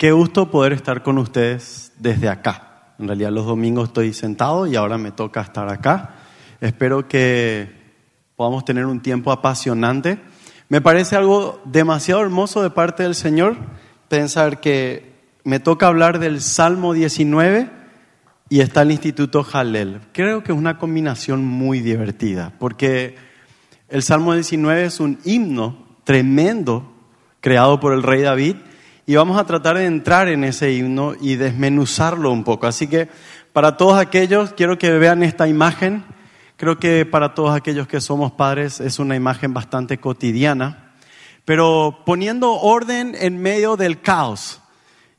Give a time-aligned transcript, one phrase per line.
[0.00, 2.94] Qué gusto poder estar con ustedes desde acá.
[2.98, 6.14] En realidad los domingos estoy sentado y ahora me toca estar acá.
[6.62, 7.70] Espero que
[8.34, 10.18] podamos tener un tiempo apasionante.
[10.70, 13.58] Me parece algo demasiado hermoso de parte del Señor
[14.08, 15.12] pensar que
[15.44, 17.68] me toca hablar del Salmo 19
[18.48, 20.00] y está el Instituto Jalel.
[20.12, 23.16] Creo que es una combinación muy divertida porque
[23.90, 26.90] el Salmo 19 es un himno tremendo
[27.42, 28.56] creado por el rey David
[29.10, 32.68] y vamos a tratar de entrar en ese himno y desmenuzarlo un poco.
[32.68, 33.08] Así que
[33.52, 36.04] para todos aquellos, quiero que vean esta imagen.
[36.56, 40.92] Creo que para todos aquellos que somos padres es una imagen bastante cotidiana,
[41.44, 44.62] pero poniendo orden en medio del caos.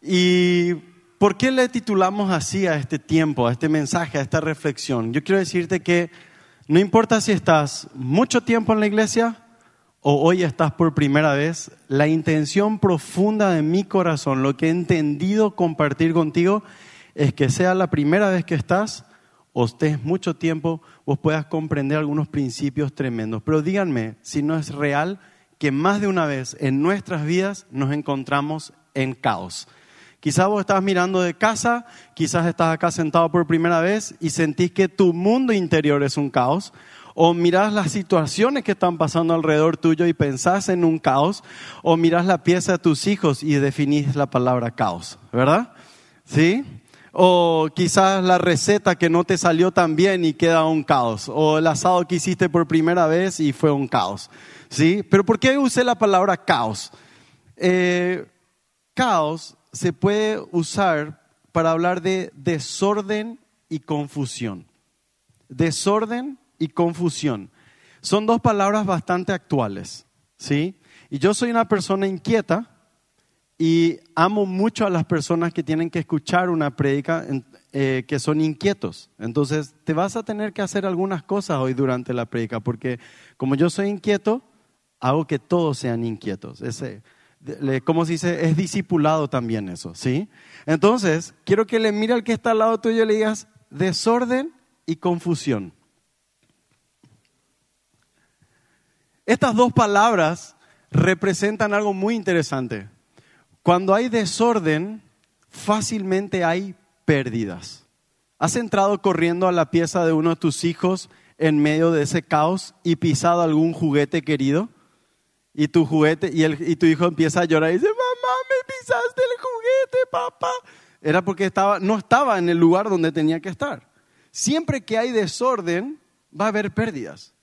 [0.02, 0.76] ¿Y
[1.18, 5.12] por qué le titulamos así a este tiempo, a este mensaje, a esta reflexión?
[5.12, 6.12] Yo quiero decirte que
[6.66, 9.41] no importa si estás mucho tiempo en la iglesia
[10.02, 14.70] o hoy estás por primera vez, la intención profunda de mi corazón, lo que he
[14.72, 16.64] entendido compartir contigo,
[17.14, 19.06] es que sea la primera vez que estás
[19.54, 23.44] o estés mucho tiempo, vos puedas comprender algunos principios tremendos.
[23.44, 25.20] Pero díganme si no es real
[25.60, 29.68] que más de una vez en nuestras vidas nos encontramos en caos.
[30.20, 34.72] Quizás vos estás mirando de casa, quizás estás acá sentado por primera vez y sentís
[34.72, 36.74] que tu mundo interior es un caos,
[37.14, 41.44] o mirás las situaciones que están pasando alrededor tuyo y pensás en un caos,
[41.84, 45.74] o mirás la pieza de tus hijos y definís la palabra caos, ¿verdad?
[46.26, 46.64] ¿Sí?
[47.12, 51.58] O quizás la receta que no te salió tan bien y queda un caos, o
[51.58, 54.30] el asado que hiciste por primera vez y fue un caos,
[54.70, 55.04] ¿sí?
[55.10, 56.92] Pero ¿por qué usé la palabra caos?
[57.58, 58.26] Eh,
[58.94, 64.68] caos se puede usar para hablar de desorden y confusión.
[65.50, 67.50] Desorden y confusión.
[68.02, 70.06] Son dos palabras bastante actuales,
[70.38, 70.80] ¿sí?
[71.10, 72.70] Y yo soy una persona inquieta
[73.58, 77.26] y amo mucho a las personas que tienen que escuchar una prédica
[77.74, 79.10] eh, que son inquietos.
[79.18, 83.00] Entonces, te vas a tener que hacer algunas cosas hoy durante la prédica, porque
[83.38, 84.44] como yo soy inquieto,
[85.00, 86.62] hago que todos sean inquietos.
[86.62, 87.02] Ese,
[87.86, 90.30] como se dice, es discipulado también eso, ¿sí?
[90.68, 94.54] Entonces, quiero que le mire al que está al lado tuyo y le digas desorden
[94.86, 95.74] y confusión.
[99.26, 100.56] Estas dos palabras
[100.90, 102.90] representan algo muy interesante.
[103.64, 105.02] Cuando hay desorden,
[105.50, 107.86] fácilmente hay pérdidas.
[108.40, 112.24] ¿Has entrado corriendo a la pieza de uno de tus hijos en medio de ese
[112.24, 114.70] caos y pisado algún juguete querido?
[115.54, 118.74] Y tu juguete y, el, y tu hijo empieza a llorar y dice, mamá, me
[118.74, 120.52] pisaste el juguete, papá.
[121.02, 123.88] Era porque estaba, no estaba en el lugar donde tenía que estar.
[124.32, 126.00] Siempre que hay desorden,
[126.40, 127.34] va a haber pérdidas.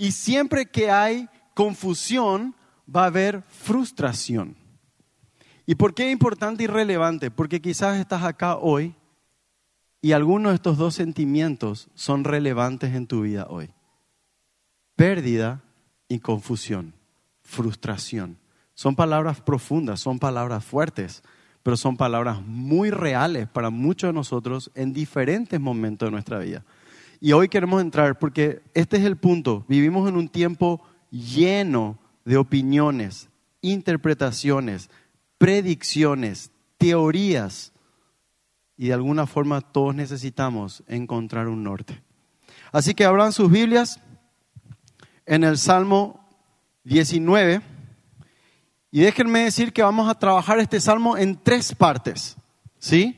[0.00, 2.56] Y siempre que hay confusión,
[2.88, 4.56] va a haber frustración.
[5.66, 7.30] ¿Y por qué es importante y relevante?
[7.30, 8.94] Porque quizás estás acá hoy
[10.00, 13.68] y algunos de estos dos sentimientos son relevantes en tu vida hoy.
[14.96, 15.64] Pérdida
[16.08, 16.94] y confusión,
[17.42, 18.38] frustración.
[18.72, 21.22] Son palabras profundas, son palabras fuertes,
[21.62, 26.64] pero son palabras muy reales para muchos de nosotros en diferentes momentos de nuestra vida.
[27.20, 29.64] Y hoy queremos entrar porque este es el punto.
[29.68, 33.28] Vivimos en un tiempo lleno de opiniones,
[33.60, 34.88] interpretaciones,
[35.36, 37.72] predicciones, teorías.
[38.78, 42.02] Y de alguna forma todos necesitamos encontrar un norte.
[42.72, 44.00] Así que abran sus Biblias
[45.26, 46.26] en el Salmo
[46.84, 47.60] 19.
[48.90, 52.36] Y déjenme decir que vamos a trabajar este salmo en tres partes.
[52.78, 53.16] ¿Sí?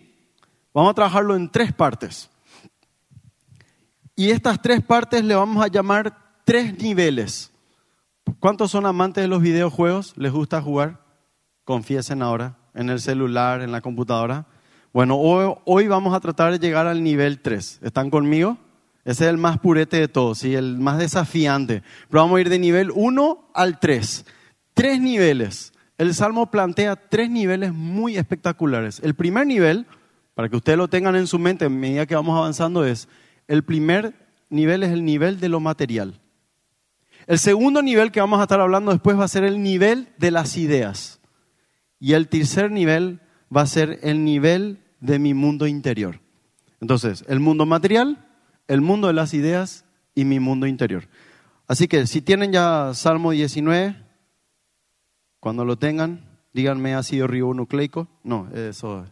[0.75, 2.31] Vamos a trabajarlo en tres partes.
[4.22, 7.53] Y estas tres partes le vamos a llamar tres niveles.
[8.38, 10.12] ¿Cuántos son amantes de los videojuegos?
[10.16, 11.00] ¿Les gusta jugar?
[11.65, 14.47] Confiesen ahora, en el celular, en la computadora.
[14.93, 17.81] Bueno, hoy, vamos a tratar de llegar al nivel 3.
[17.83, 18.59] ¿Están conmigo?
[19.05, 20.54] Ese es el más purete de todos, ¿sí?
[20.54, 21.83] el más desafiante.
[22.09, 24.25] Pero vamos a ir de nivel 1 al 3.
[24.72, 25.72] Tres niveles.
[25.99, 29.01] El Salmo plantea tres niveles muy espectaculares.
[29.03, 29.84] El primer nivel,
[30.34, 33.09] para que ustedes lo tengan en su mente a medida que vamos avanzando, es
[33.48, 34.15] el primer
[34.50, 36.21] nivel es el nivel de lo material.
[37.27, 40.30] El segundo nivel que vamos a estar hablando después va a ser el nivel de
[40.30, 41.21] las ideas.
[42.00, 43.21] Y el tercer nivel
[43.54, 46.21] va a ser el nivel de mi mundo interior.
[46.80, 48.27] Entonces, el mundo material,
[48.66, 49.84] el mundo de las ideas
[50.15, 51.09] y mi mundo interior.
[51.68, 53.97] Así que si tienen ya Salmo 19,
[55.38, 58.09] cuando lo tengan, díganme, ¿ha sido ribonucleico?
[58.24, 59.06] No, eso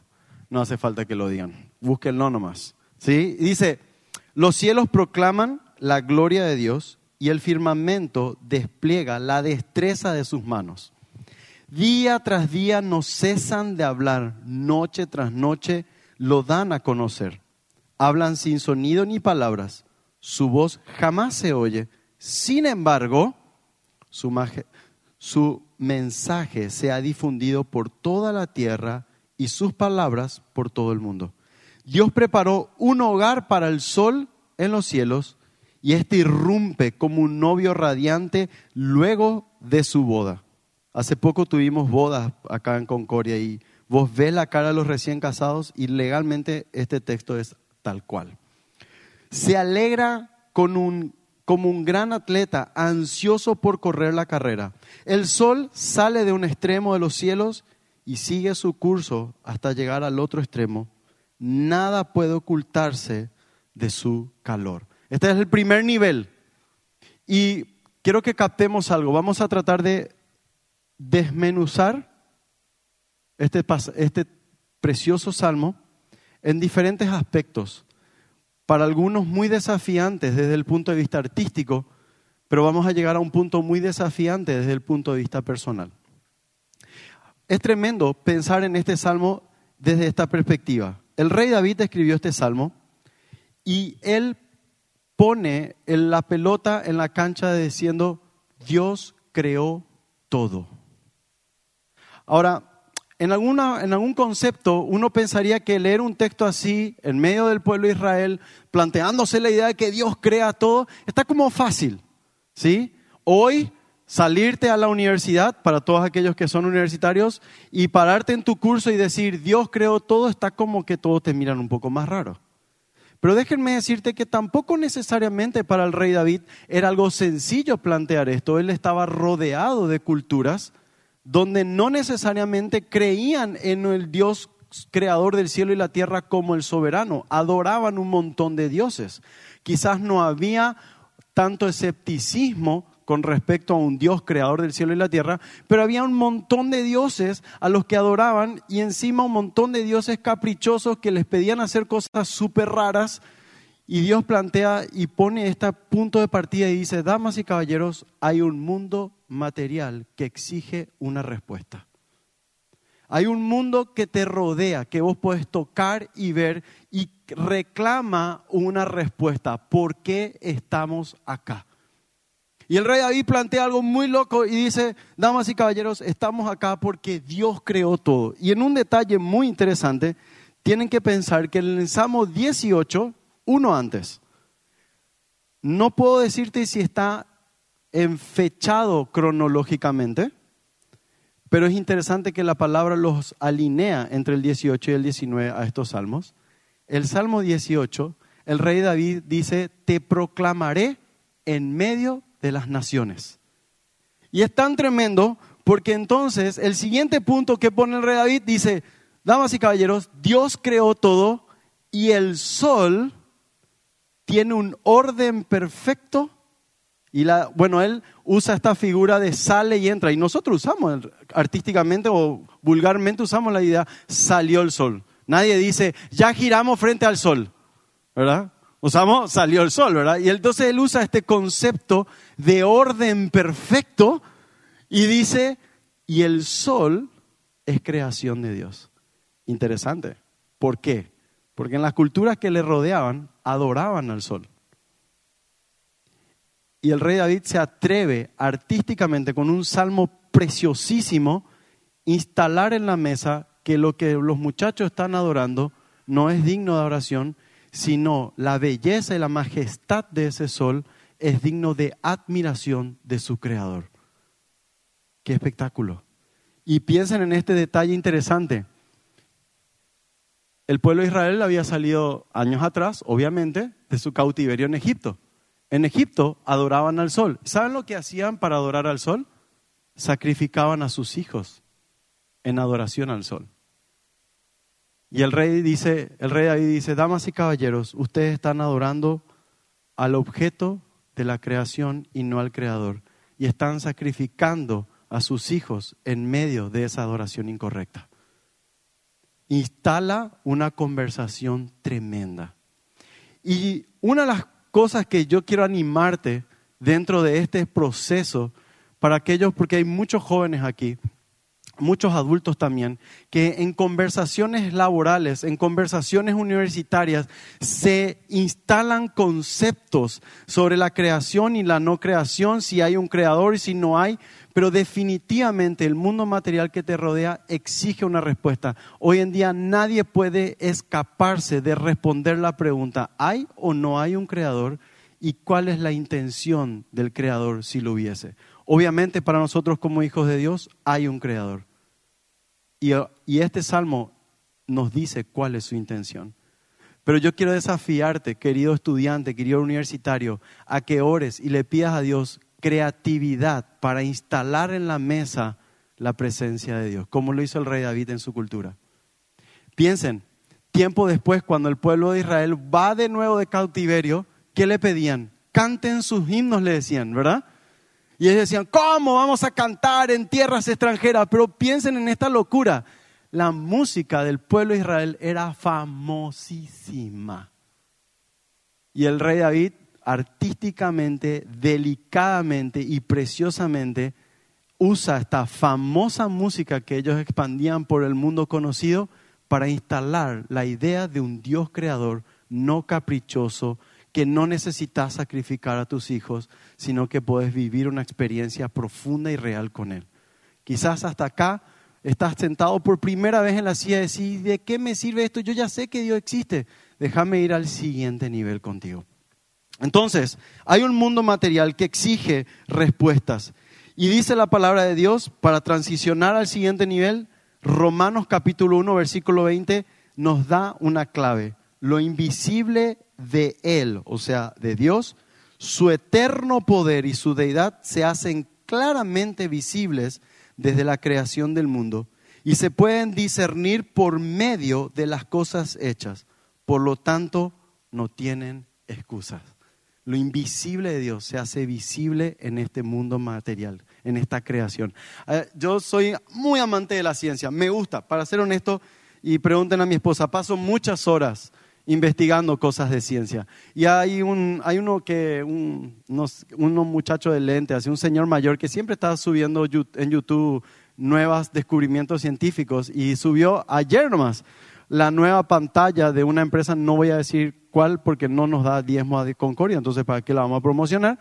[0.48, 1.70] no hace falta que lo digan.
[1.80, 2.74] Búsquenlo nomás.
[2.98, 3.36] ¿Sí?
[3.38, 3.78] dice,
[4.40, 10.44] los cielos proclaman la gloria de Dios y el firmamento despliega la destreza de sus
[10.44, 10.94] manos.
[11.68, 15.84] Día tras día no cesan de hablar, noche tras noche
[16.16, 17.42] lo dan a conocer.
[17.98, 19.84] Hablan sin sonido ni palabras,
[20.20, 21.90] su voz jamás se oye.
[22.16, 23.34] Sin embargo,
[24.08, 24.32] su,
[25.18, 30.98] su mensaje se ha difundido por toda la tierra y sus palabras por todo el
[30.98, 31.34] mundo.
[31.84, 34.28] Dios preparó un hogar para el sol
[34.58, 35.36] en los cielos
[35.82, 40.42] y éste irrumpe como un novio radiante luego de su boda.
[40.92, 45.20] Hace poco tuvimos bodas acá en Concordia y vos ves la cara de los recién
[45.20, 48.36] casados y legalmente este texto es tal cual.
[49.30, 54.72] Se alegra con un, como un gran atleta ansioso por correr la carrera.
[55.04, 57.64] El sol sale de un extremo de los cielos
[58.04, 60.88] y sigue su curso hasta llegar al otro extremo.
[61.40, 63.30] Nada puede ocultarse
[63.74, 64.86] de su calor.
[65.08, 66.28] Este es el primer nivel.
[67.26, 67.64] Y
[68.02, 69.12] quiero que captemos algo.
[69.12, 70.14] Vamos a tratar de
[70.98, 72.08] desmenuzar
[73.38, 73.64] este,
[73.96, 74.26] este
[74.80, 75.74] precioso salmo
[76.42, 77.84] en diferentes aspectos,
[78.66, 81.86] para algunos muy desafiantes desde el punto de vista artístico,
[82.46, 85.90] pero vamos a llegar a un punto muy desafiante desde el punto de vista personal.
[87.48, 89.42] Es tremendo pensar en este salmo
[89.76, 90.99] desde esta perspectiva.
[91.20, 92.72] El rey David escribió este salmo
[93.62, 94.38] y él
[95.16, 98.22] pone la pelota en la cancha diciendo,
[98.66, 99.84] Dios creó
[100.30, 100.66] todo.
[102.24, 102.86] Ahora,
[103.18, 107.60] en, alguna, en algún concepto uno pensaría que leer un texto así en medio del
[107.60, 108.40] pueblo de Israel,
[108.70, 112.00] planteándose la idea de que Dios crea todo, está como fácil.
[112.54, 112.96] ¿sí?
[113.24, 113.70] Hoy
[114.10, 117.40] salirte a la universidad, para todos aquellos que son universitarios,
[117.70, 121.32] y pararte en tu curso y decir, Dios creó todo, está como que todos te
[121.32, 122.40] miran un poco más raro.
[123.20, 128.58] Pero déjenme decirte que tampoco necesariamente para el rey David era algo sencillo plantear esto.
[128.58, 130.72] Él estaba rodeado de culturas
[131.22, 134.50] donde no necesariamente creían en el Dios
[134.90, 139.22] creador del cielo y la tierra como el soberano, adoraban un montón de dioses.
[139.62, 140.76] Quizás no había
[141.32, 146.04] tanto escepticismo con respecto a un Dios creador del cielo y la tierra, pero había
[146.04, 150.98] un montón de dioses a los que adoraban y encima un montón de dioses caprichosos
[150.98, 153.20] que les pedían hacer cosas súper raras
[153.84, 158.42] y Dios plantea y pone este punto de partida y dice, damas y caballeros, hay
[158.42, 161.88] un mundo material que exige una respuesta.
[163.08, 166.62] Hay un mundo que te rodea, que vos puedes tocar y ver
[166.92, 169.68] y reclama una respuesta.
[169.68, 171.66] ¿Por qué estamos acá?
[172.70, 176.78] Y el rey David plantea algo muy loco y dice, damas y caballeros, estamos acá
[176.78, 178.36] porque Dios creó todo.
[178.38, 180.14] Y en un detalle muy interesante,
[180.62, 183.12] tienen que pensar que en el Salmo 18
[183.46, 184.20] uno antes.
[185.60, 187.26] No puedo decirte si está
[187.90, 190.30] enfechado cronológicamente,
[191.48, 195.64] pero es interesante que la palabra los alinea entre el 18 y el 19 a
[195.64, 196.36] estos salmos.
[196.86, 198.14] El Salmo 18,
[198.46, 200.98] el rey David dice, te proclamaré
[201.46, 203.38] en medio de las naciones.
[204.30, 208.82] Y es tan tremendo porque entonces el siguiente punto que pone el rey David dice,
[209.24, 211.46] damas y caballeros, Dios creó todo
[211.90, 213.12] y el sol
[214.24, 216.30] tiene un orden perfecto.
[217.12, 220.12] Y la, bueno, él usa esta figura de sale y entra.
[220.12, 225.02] Y nosotros usamos artísticamente o vulgarmente usamos la idea salió el sol.
[225.26, 227.52] Nadie dice ya giramos frente al sol,
[228.14, 228.52] ¿verdad?
[228.80, 230.18] Usamos salió el sol, ¿verdad?
[230.18, 232.06] Y entonces él usa este concepto
[232.36, 234.22] de orden perfecto
[234.88, 235.58] y dice,
[236.06, 237.10] y el sol
[237.66, 238.90] es creación de Dios.
[239.46, 240.16] Interesante.
[240.58, 241.12] ¿Por qué?
[241.54, 244.48] Porque en las culturas que le rodeaban, adoraban al sol.
[246.82, 251.44] Y el rey David se atreve artísticamente con un salmo preciosísimo
[252.06, 255.72] instalar en la mesa que lo que los muchachos están adorando
[256.06, 257.36] no es digno de oración,
[257.72, 260.84] sino la belleza y la majestad de ese sol
[261.18, 263.90] es digno de admiración de su creador.
[265.22, 266.04] Qué espectáculo.
[266.64, 268.64] Y piensen en este detalle interesante.
[270.66, 275.18] El pueblo de Israel había salido años atrás, obviamente, de su cautiverio en Egipto.
[275.68, 277.38] En Egipto adoraban al sol.
[277.44, 279.26] ¿Saben lo que hacían para adorar al sol?
[279.94, 281.62] Sacrificaban a sus hijos
[282.44, 283.48] en adoración al sol.
[285.10, 289.22] Y el rey dice, el rey David dice, damas y caballeros, ustedes están adorando
[289.96, 290.80] al objeto
[291.16, 293.02] de la creación y no al creador.
[293.36, 298.10] Y están sacrificando a sus hijos en medio de esa adoración incorrecta
[299.50, 302.54] instala una conversación tremenda.
[303.42, 306.44] Y una de las cosas que yo quiero animarte
[306.78, 308.52] dentro de este proceso
[309.00, 310.96] para aquellos, porque hay muchos jóvenes aquí,
[311.80, 312.98] muchos adultos también,
[313.30, 317.28] que en conversaciones laborales, en conversaciones universitarias,
[317.60, 323.58] se instalan conceptos sobre la creación y la no creación, si hay un creador y
[323.58, 324.18] si no hay,
[324.52, 328.76] pero definitivamente el mundo material que te rodea exige una respuesta.
[328.98, 334.26] Hoy en día nadie puede escaparse de responder la pregunta, ¿hay o no hay un
[334.26, 334.78] creador?
[335.20, 338.34] ¿Y cuál es la intención del creador si lo hubiese?
[338.64, 341.69] Obviamente para nosotros como hijos de Dios hay un creador.
[342.80, 344.12] Y, este salmo
[344.66, 346.34] nos dice cuál es su intención.
[347.04, 352.00] Pero yo quiero desafiarte, querido estudiante, querido universitario, a que ores y le pidas a
[352.00, 355.58] Dios creatividad para instalar en la mesa
[355.96, 358.76] la presencia de Dios, como lo hizo el rey David en su cultura.
[359.76, 360.22] Piensen,
[360.70, 365.32] tiempo después, cuando el pueblo de Israel va de nuevo de cautiverio, ¿qué le pedían?
[365.52, 367.44] Canten sus himnos, le decían, ¿verdad?
[368.20, 371.26] Y ellos decían, ¿cómo vamos a cantar en tierras extranjeras?
[371.30, 372.84] Pero piensen en esta locura.
[373.30, 377.50] La música del pueblo de Israel era famosísima.
[378.92, 379.72] Y el rey David
[380.04, 384.12] artísticamente, delicadamente y preciosamente
[384.76, 389.08] usa esta famosa música que ellos expandían por el mundo conocido
[389.48, 393.78] para instalar la idea de un Dios creador no caprichoso,
[394.12, 396.50] que no necesitas sacrificar a tus hijos,
[396.80, 400.06] sino que puedes vivir una experiencia profunda y real con Él.
[400.64, 401.62] Quizás hasta acá
[402.02, 405.40] estás sentado por primera vez en la silla y decís, ¿de qué me sirve esto?
[405.40, 406.66] Yo ya sé que Dios existe.
[406.98, 409.04] Déjame ir al siguiente nivel contigo.
[409.78, 413.52] Entonces, hay un mundo material que exige respuestas.
[413.94, 417.28] Y dice la palabra de Dios, para transicionar al siguiente nivel,
[417.60, 419.84] Romanos capítulo 1, versículo 20,
[420.16, 421.56] nos da una clave.
[421.78, 425.14] Lo invisible de Él, o sea, de Dios,
[425.60, 430.22] su eterno poder y su deidad se hacen claramente visibles
[430.56, 432.08] desde la creación del mundo
[432.44, 436.26] y se pueden discernir por medio de las cosas hechas.
[436.64, 437.52] Por lo tanto,
[437.90, 439.42] no tienen excusas.
[440.06, 444.94] Lo invisible de Dios se hace visible en este mundo material, en esta creación.
[445.26, 448.80] Eh, yo soy muy amante de la ciencia, me gusta, para ser honesto,
[449.22, 451.52] y pregunten a mi esposa, paso muchas horas
[451.86, 453.46] investigando cosas de ciencia.
[453.74, 456.46] Y hay, un, hay uno que, un, unos,
[457.24, 460.62] de lente, así un señor mayor que siempre está subiendo en YouTube
[460.96, 464.44] nuevos descubrimientos científicos y subió ayer nomás
[464.90, 468.82] la nueva pantalla de una empresa, no voy a decir cuál porque no nos da
[468.82, 471.18] diezmo a Concordia, entonces ¿para qué la vamos a promocionar?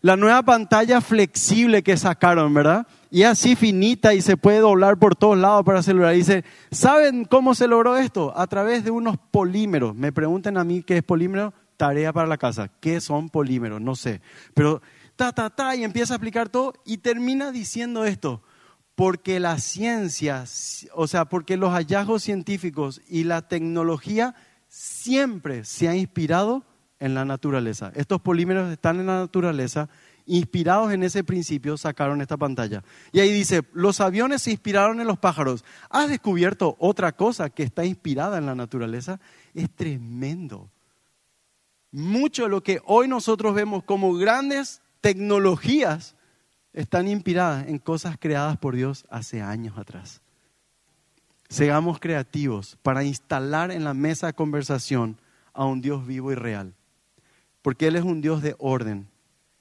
[0.00, 2.86] La nueva pantalla flexible que sacaron, ¿verdad?
[3.14, 6.14] Y así finita y se puede doblar por todos lados para celular.
[6.14, 8.32] dice, ¿saben cómo se logró esto?
[8.34, 9.94] A través de unos polímeros.
[9.94, 12.70] Me preguntan a mí qué es polímero, tarea para la casa.
[12.80, 13.82] ¿Qué son polímeros?
[13.82, 14.22] No sé.
[14.54, 14.80] Pero
[15.14, 18.40] ta, ta, ta, y empieza a explicar todo y termina diciendo esto.
[18.94, 20.44] Porque la ciencia,
[20.94, 24.34] o sea, porque los hallazgos científicos y la tecnología
[24.68, 26.64] siempre se ha inspirado
[26.98, 27.92] en la naturaleza.
[27.94, 29.90] Estos polímeros están en la naturaleza,
[30.36, 32.82] inspirados en ese principio, sacaron esta pantalla.
[33.12, 35.64] Y ahí dice, los aviones se inspiraron en los pájaros.
[35.90, 39.20] ¿Has descubierto otra cosa que está inspirada en la naturaleza?
[39.54, 40.70] Es tremendo.
[41.90, 46.16] Mucho de lo que hoy nosotros vemos como grandes tecnologías
[46.72, 50.22] están inspiradas en cosas creadas por Dios hace años atrás.
[51.48, 55.18] Seamos creativos para instalar en la mesa de conversación
[55.52, 56.74] a un Dios vivo y real
[57.62, 59.08] porque Él es un Dios de orden,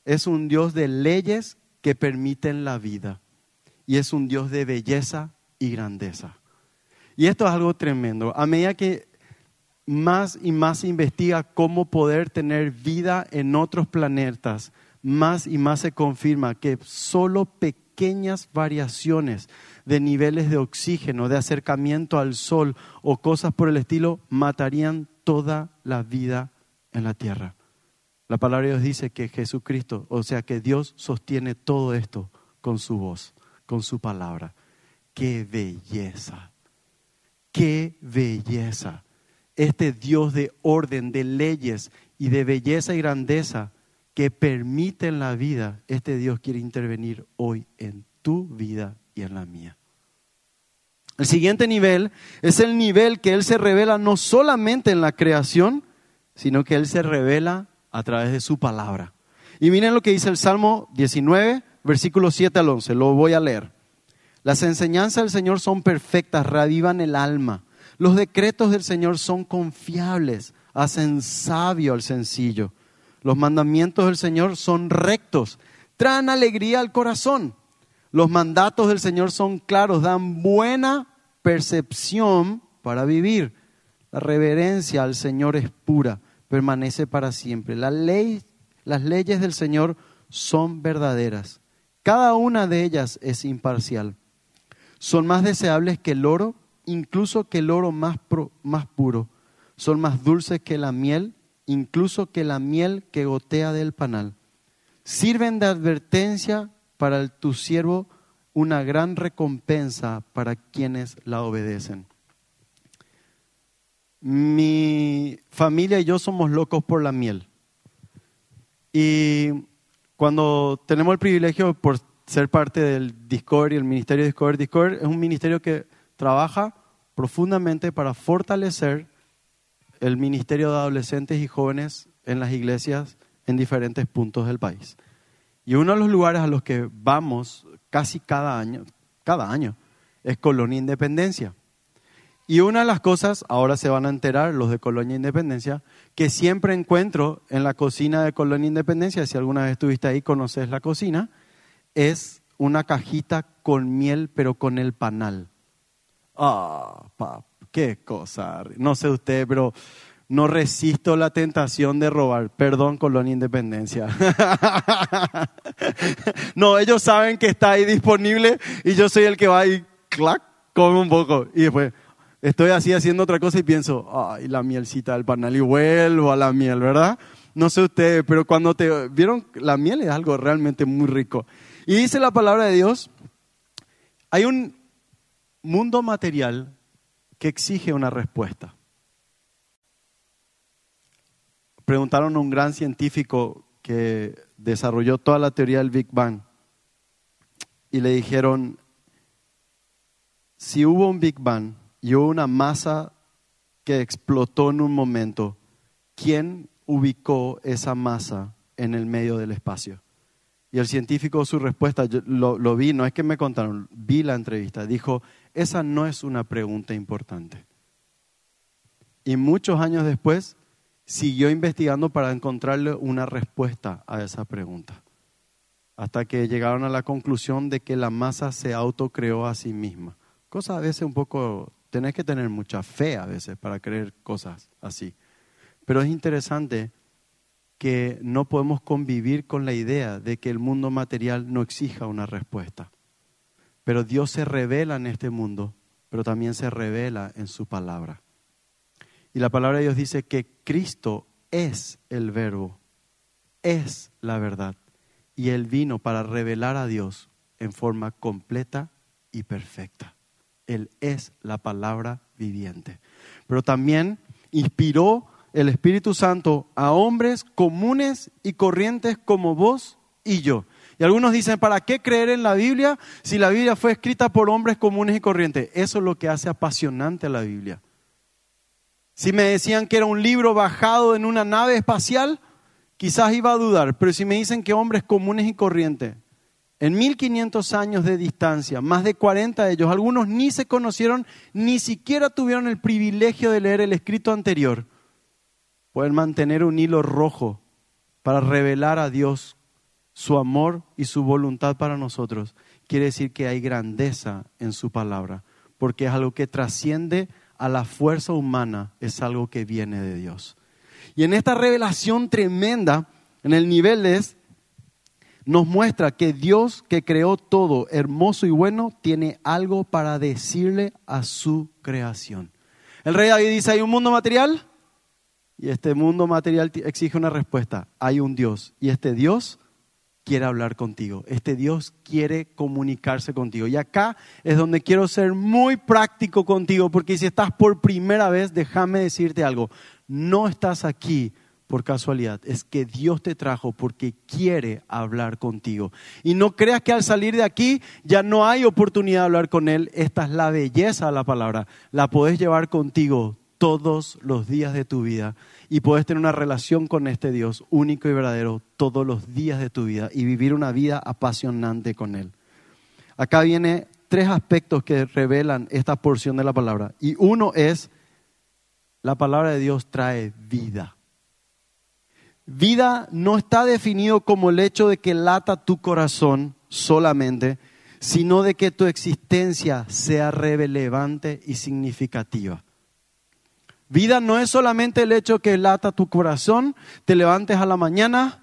[0.05, 3.21] es un Dios de leyes que permiten la vida
[3.85, 6.37] y es un Dios de belleza y grandeza.
[7.15, 8.35] Y esto es algo tremendo.
[8.35, 9.07] A medida que
[9.85, 15.81] más y más se investiga cómo poder tener vida en otros planetas, más y más
[15.81, 19.49] se confirma que solo pequeñas variaciones
[19.85, 25.71] de niveles de oxígeno, de acercamiento al sol o cosas por el estilo matarían toda
[25.83, 26.51] la vida
[26.93, 27.55] en la Tierra.
[28.31, 32.79] La palabra de Dios dice que Jesucristo, o sea que Dios sostiene todo esto con
[32.79, 33.33] su voz,
[33.65, 34.55] con su palabra.
[35.13, 36.53] ¡Qué belleza!
[37.51, 39.03] ¡Qué belleza!
[39.57, 43.73] Este Dios de orden, de leyes y de belleza y grandeza
[44.13, 49.33] que permite en la vida, este Dios quiere intervenir hoy en tu vida y en
[49.33, 49.75] la mía.
[51.17, 55.83] El siguiente nivel es el nivel que Él se revela no solamente en la creación,
[56.33, 59.13] sino que Él se revela a través de su palabra.
[59.59, 62.95] Y miren lo que dice el Salmo 19, versículo 7 al 11.
[62.95, 63.71] Lo voy a leer.
[64.43, 67.63] Las enseñanzas del Señor son perfectas, reavivan el alma.
[67.97, 72.73] Los decretos del Señor son confiables, hacen sabio al sencillo.
[73.21, 75.59] Los mandamientos del Señor son rectos,
[75.97, 77.53] traen alegría al corazón.
[78.11, 81.07] Los mandatos del Señor son claros, dan buena
[81.43, 83.53] percepción para vivir.
[84.11, 86.19] La reverencia al Señor es pura,
[86.51, 87.77] permanece para siempre.
[87.77, 88.43] La ley,
[88.83, 89.95] las leyes del Señor
[90.27, 91.61] son verdaderas.
[92.03, 94.17] Cada una de ellas es imparcial.
[94.99, 96.53] Son más deseables que el oro,
[96.85, 98.17] incluso que el oro más,
[98.63, 99.29] más puro.
[99.77, 101.35] Son más dulces que la miel,
[101.67, 104.35] incluso que la miel que gotea del panal.
[105.05, 108.09] Sirven de advertencia para tu siervo,
[108.51, 112.10] una gran recompensa para quienes la obedecen.
[114.21, 117.47] Mi familia y yo somos locos por la miel.
[118.93, 119.49] Y
[120.15, 125.03] cuando tenemos el privilegio por ser parte del Discord y el ministerio Discord, Discord es
[125.03, 126.75] un ministerio que trabaja
[127.15, 129.07] profundamente para fortalecer
[129.99, 134.97] el ministerio de adolescentes y jóvenes en las iglesias en diferentes puntos del país.
[135.65, 138.85] Y uno de los lugares a los que vamos casi cada año,
[139.23, 139.75] cada año,
[140.23, 141.53] es Colonia Independencia.
[142.51, 145.83] Y una de las cosas, ahora se van a enterar los de Colonia Independencia,
[146.15, 150.67] que siempre encuentro en la cocina de Colonia Independencia, si alguna vez estuviste ahí, conoces
[150.67, 151.29] la cocina,
[151.95, 155.47] es una cajita con miel, pero con el panal.
[156.35, 157.05] Ah,
[157.71, 158.65] qué cosa.
[158.75, 159.73] No sé usted, pero
[160.27, 162.49] no resisto la tentación de robar.
[162.49, 164.09] Perdón, Colonia Independencia.
[166.55, 170.43] no, ellos saben que está ahí disponible y yo soy el que va y clac,
[170.73, 171.47] come un poco.
[171.55, 171.93] Y después
[172.41, 176.35] estoy así haciendo otra cosa y pienso, ay, la mielcita del panal y vuelvo a
[176.35, 177.17] la miel, ¿verdad?
[177.53, 181.45] No sé ustedes, pero cuando te vieron, la miel es algo realmente muy rico.
[181.85, 183.09] Y dice la palabra de Dios,
[184.29, 184.75] hay un
[185.61, 186.75] mundo material
[187.37, 188.75] que exige una respuesta.
[191.91, 196.39] preguntaron a un gran científico que desarrolló toda la teoría del Big Bang
[197.91, 198.79] y le dijeron,
[200.55, 203.13] si hubo un Big Bang y una masa
[203.83, 205.57] que explotó en un momento,
[206.15, 210.01] ¿quién ubicó esa masa en el medio del espacio?
[210.71, 214.35] Y el científico, su respuesta, lo, lo vi, no es que me contaron, vi la
[214.35, 215.21] entrevista, dijo,
[215.53, 217.65] esa no es una pregunta importante.
[219.23, 220.55] Y muchos años después
[221.05, 225.03] siguió investigando para encontrarle una respuesta a esa pregunta,
[225.97, 230.17] hasta que llegaron a la conclusión de que la masa se autocreó a sí misma.
[230.47, 234.71] Cosa a veces un poco, tenés que tener mucha fe a veces para creer cosas
[234.81, 235.13] así.
[235.85, 236.91] Pero es interesante
[237.77, 242.25] que no podemos convivir con la idea de que el mundo material no exija una
[242.25, 242.91] respuesta.
[243.83, 245.75] Pero Dios se revela en este mundo,
[246.09, 248.21] pero también se revela en su palabra.
[249.33, 252.79] Y la palabra de Dios dice que Cristo es el verbo,
[253.63, 254.75] es la verdad.
[255.35, 258.91] Y Él vino para revelar a Dios en forma completa
[259.31, 260.15] y perfecta.
[260.73, 262.99] Él es la palabra viviente.
[263.47, 264.19] Pero también
[264.51, 270.65] inspiró el Espíritu Santo a hombres comunes y corrientes como vos y yo.
[270.97, 274.49] Y algunos dicen, ¿para qué creer en la Biblia si la Biblia fue escrita por
[274.49, 275.69] hombres comunes y corrientes?
[275.73, 277.81] Eso es lo que hace apasionante a la Biblia.
[279.13, 282.39] Si me decían que era un libro bajado en una nave espacial,
[282.97, 286.15] quizás iba a dudar, pero si me dicen que hombres comunes y corrientes,
[286.81, 291.77] en 1500 años de distancia, más de 40 de ellos, algunos ni se conocieron, ni
[291.77, 294.87] siquiera tuvieron el privilegio de leer el escrito anterior,
[295.93, 297.61] pueden mantener un hilo rojo
[298.23, 299.57] para revelar a Dios
[300.13, 302.55] su amor y su voluntad para nosotros.
[302.87, 305.43] Quiere decir que hay grandeza en su palabra,
[305.77, 310.57] porque es algo que trasciende a la fuerza humana es algo que viene de Dios.
[311.13, 313.07] Y en esta revelación tremenda,
[313.43, 314.35] en el nivel es,
[315.45, 321.23] nos muestra que Dios que creó todo hermoso y bueno, tiene algo para decirle a
[321.23, 322.51] su creación.
[323.03, 324.67] El rey David dice, ¿hay un mundo material?
[325.57, 327.87] Y este mundo material exige una respuesta.
[327.99, 328.73] Hay un Dios.
[328.79, 329.59] Y este Dios
[330.23, 333.67] quiere hablar contigo, este Dios quiere comunicarse contigo.
[333.67, 338.53] Y acá es donde quiero ser muy práctico contigo, porque si estás por primera vez,
[338.53, 339.69] déjame decirte algo,
[340.07, 341.33] no estás aquí
[341.71, 345.93] por casualidad, es que Dios te trajo porque quiere hablar contigo.
[346.21, 349.69] Y no creas que al salir de aquí ya no hay oportunidad de hablar con
[349.69, 354.73] Él, esta es la belleza de la palabra, la podés llevar contigo todos los días
[354.73, 355.37] de tu vida
[355.69, 359.69] y puedes tener una relación con este Dios único y verdadero todos los días de
[359.69, 362.33] tu vida y vivir una vida apasionante con Él.
[363.15, 366.95] Acá viene tres aspectos que revelan esta porción de la palabra.
[366.99, 367.91] Y uno es,
[369.03, 370.97] la palabra de Dios trae vida.
[372.45, 377.59] Vida no está definido como el hecho de que lata tu corazón solamente,
[377.99, 382.63] sino de que tu existencia sea relevante y significativa.
[383.89, 386.75] Vida no es solamente el hecho que lata tu corazón,
[387.05, 388.41] te levantes a la mañana.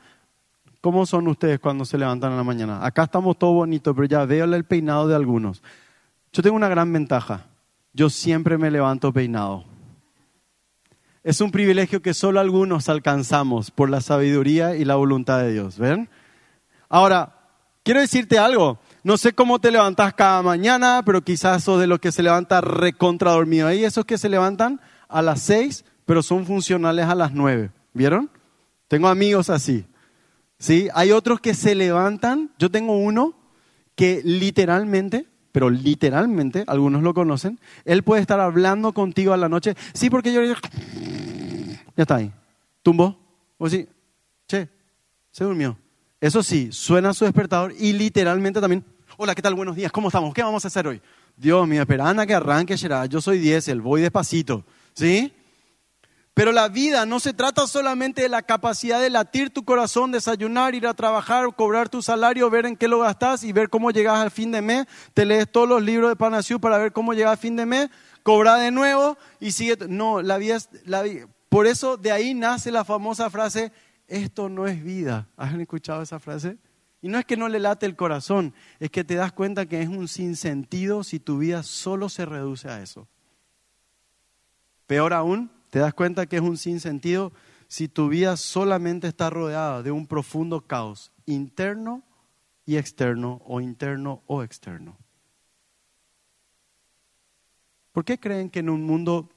[0.81, 2.85] ¿Cómo son ustedes cuando se levantan a la mañana?
[2.85, 5.63] Acá estamos todos bonitos, pero ya veo el peinado de algunos.
[6.33, 7.47] Yo tengo una gran ventaja.
[7.95, 9.65] Yo siempre me levanto peinado.
[11.25, 15.79] Es un privilegio que solo algunos alcanzamos por la sabiduría y la voluntad de Dios.
[15.79, 16.09] ¿Ven?
[16.89, 17.35] Ahora,
[17.83, 18.79] quiero decirte algo.
[19.03, 22.61] No sé cómo te levantas cada mañana, pero quizás sos de los que se levanta
[22.61, 23.67] recontra dormido.
[23.67, 27.71] Hay esos que se levantan a las seis, pero son funcionales a las nueve.
[27.93, 28.31] ¿Vieron?
[28.87, 29.87] Tengo amigos así.
[30.59, 30.89] ¿Sí?
[30.95, 32.51] Hay otros que se levantan.
[32.59, 33.35] Yo tengo uno
[33.95, 39.75] que literalmente pero literalmente, algunos lo conocen, él puede estar hablando contigo a la noche.
[39.93, 40.41] Sí, porque yo...
[41.99, 42.33] Ya está ahí.
[42.81, 43.19] Tumbó.
[43.59, 43.89] O sí.
[44.47, 44.69] Che,
[45.33, 45.77] se durmió.
[46.21, 48.85] Eso sí, suena su despertador y literalmente también,
[49.17, 49.57] hola, ¿qué tal?
[49.57, 50.33] Buenos días, ¿cómo estamos?
[50.33, 51.03] ¿Qué vamos a hacer hoy?
[51.37, 52.77] Dios mío, espera, que arranque,
[53.11, 54.65] yo soy diésel, voy despacito.
[54.95, 55.33] ¿Sí?
[56.35, 60.77] Pero la vida no se trata solamente de la capacidad de latir tu corazón, desayunar,
[60.77, 64.21] ir a trabajar, cobrar tu salario, ver en qué lo gastas y ver cómo llegas
[64.21, 64.87] al fin de mes.
[65.15, 67.91] Te lees todos los libros de Panasiu para ver cómo llegas al fin de mes,
[68.23, 69.77] cobra de nuevo y sigue.
[69.89, 70.69] No, la vida es.
[70.85, 71.03] La
[71.49, 73.73] Por eso de ahí nace la famosa frase:
[74.07, 75.29] Esto no es vida.
[75.37, 76.59] ¿Han escuchado esa frase?
[77.01, 79.81] Y no es que no le late el corazón, es que te das cuenta que
[79.81, 83.07] es un sinsentido si tu vida solo se reduce a eso.
[84.87, 87.33] Peor aún, ¿Te das cuenta que es un sinsentido
[87.67, 92.03] si tu vida solamente está rodeada de un profundo caos interno
[92.65, 94.97] y externo o interno o externo?
[97.93, 99.29] ¿Por qué creen que en un mundo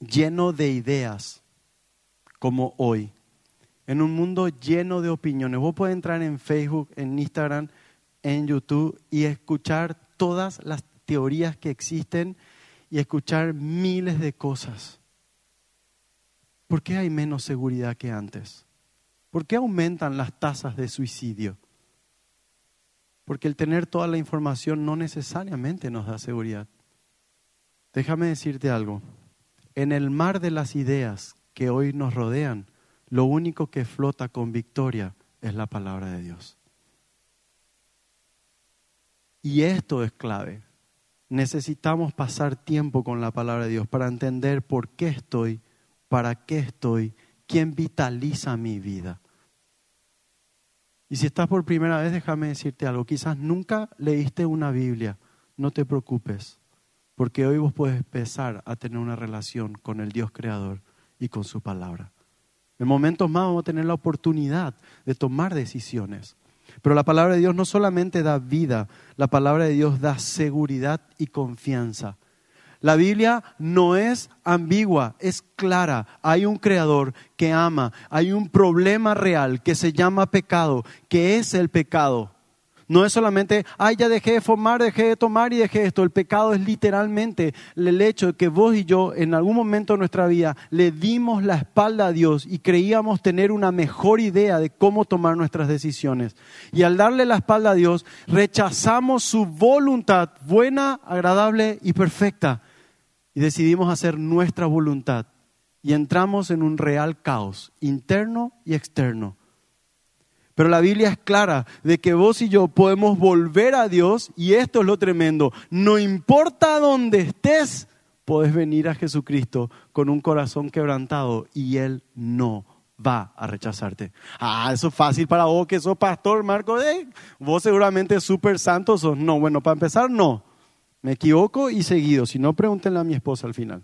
[0.00, 1.42] lleno de ideas
[2.38, 3.12] como hoy,
[3.86, 7.68] en un mundo lleno de opiniones, vos puedes entrar en Facebook, en Instagram,
[8.22, 12.36] en YouTube y escuchar todas las teorías que existen
[12.90, 15.00] y escuchar miles de cosas?
[16.66, 18.66] ¿Por qué hay menos seguridad que antes?
[19.30, 21.56] ¿Por qué aumentan las tasas de suicidio?
[23.24, 26.66] Porque el tener toda la información no necesariamente nos da seguridad.
[27.92, 29.02] Déjame decirte algo.
[29.74, 32.66] En el mar de las ideas que hoy nos rodean,
[33.08, 36.56] lo único que flota con victoria es la palabra de Dios.
[39.42, 40.62] Y esto es clave.
[41.28, 45.60] Necesitamos pasar tiempo con la palabra de Dios para entender por qué estoy
[46.10, 47.14] ¿Para qué estoy?
[47.46, 49.20] ¿Quién vitaliza mi vida?
[51.08, 53.04] Y si estás por primera vez, déjame decirte algo.
[53.04, 55.18] Quizás nunca leíste una Biblia.
[55.56, 56.59] No te preocupes,
[57.20, 60.80] porque hoy vos puedes empezar a tener una relación con el Dios creador
[61.18, 62.12] y con su palabra.
[62.78, 66.38] En momentos más vamos a tener la oportunidad de tomar decisiones.
[66.80, 71.02] Pero la palabra de Dios no solamente da vida, la palabra de Dios da seguridad
[71.18, 72.16] y confianza.
[72.80, 76.06] La Biblia no es ambigua, es clara.
[76.22, 81.52] Hay un creador que ama, hay un problema real que se llama pecado, que es
[81.52, 82.34] el pecado.
[82.90, 86.02] No es solamente, ay, ya dejé de fumar, dejé de tomar y dejé esto.
[86.02, 90.00] El pecado es literalmente el hecho de que vos y yo en algún momento de
[90.00, 94.70] nuestra vida le dimos la espalda a Dios y creíamos tener una mejor idea de
[94.70, 96.34] cómo tomar nuestras decisiones.
[96.72, 102.60] Y al darle la espalda a Dios, rechazamos su voluntad buena, agradable y perfecta
[103.34, 105.26] y decidimos hacer nuestra voluntad
[105.80, 109.36] y entramos en un real caos interno y externo.
[110.60, 114.52] Pero la Biblia es clara de que vos y yo podemos volver a Dios y
[114.52, 115.54] esto es lo tremendo.
[115.70, 117.88] No importa dónde estés,
[118.26, 122.66] puedes venir a Jesucristo con un corazón quebrantado y Él no
[122.98, 124.12] va a rechazarte.
[124.38, 126.78] Ah, eso es fácil para vos que sos pastor, Marco.
[126.78, 129.16] Eh, vos seguramente súper santo sos.
[129.16, 130.44] No, bueno, para empezar, no.
[131.00, 133.82] Me equivoco y seguido, si no pregúntenle a mi esposa al final.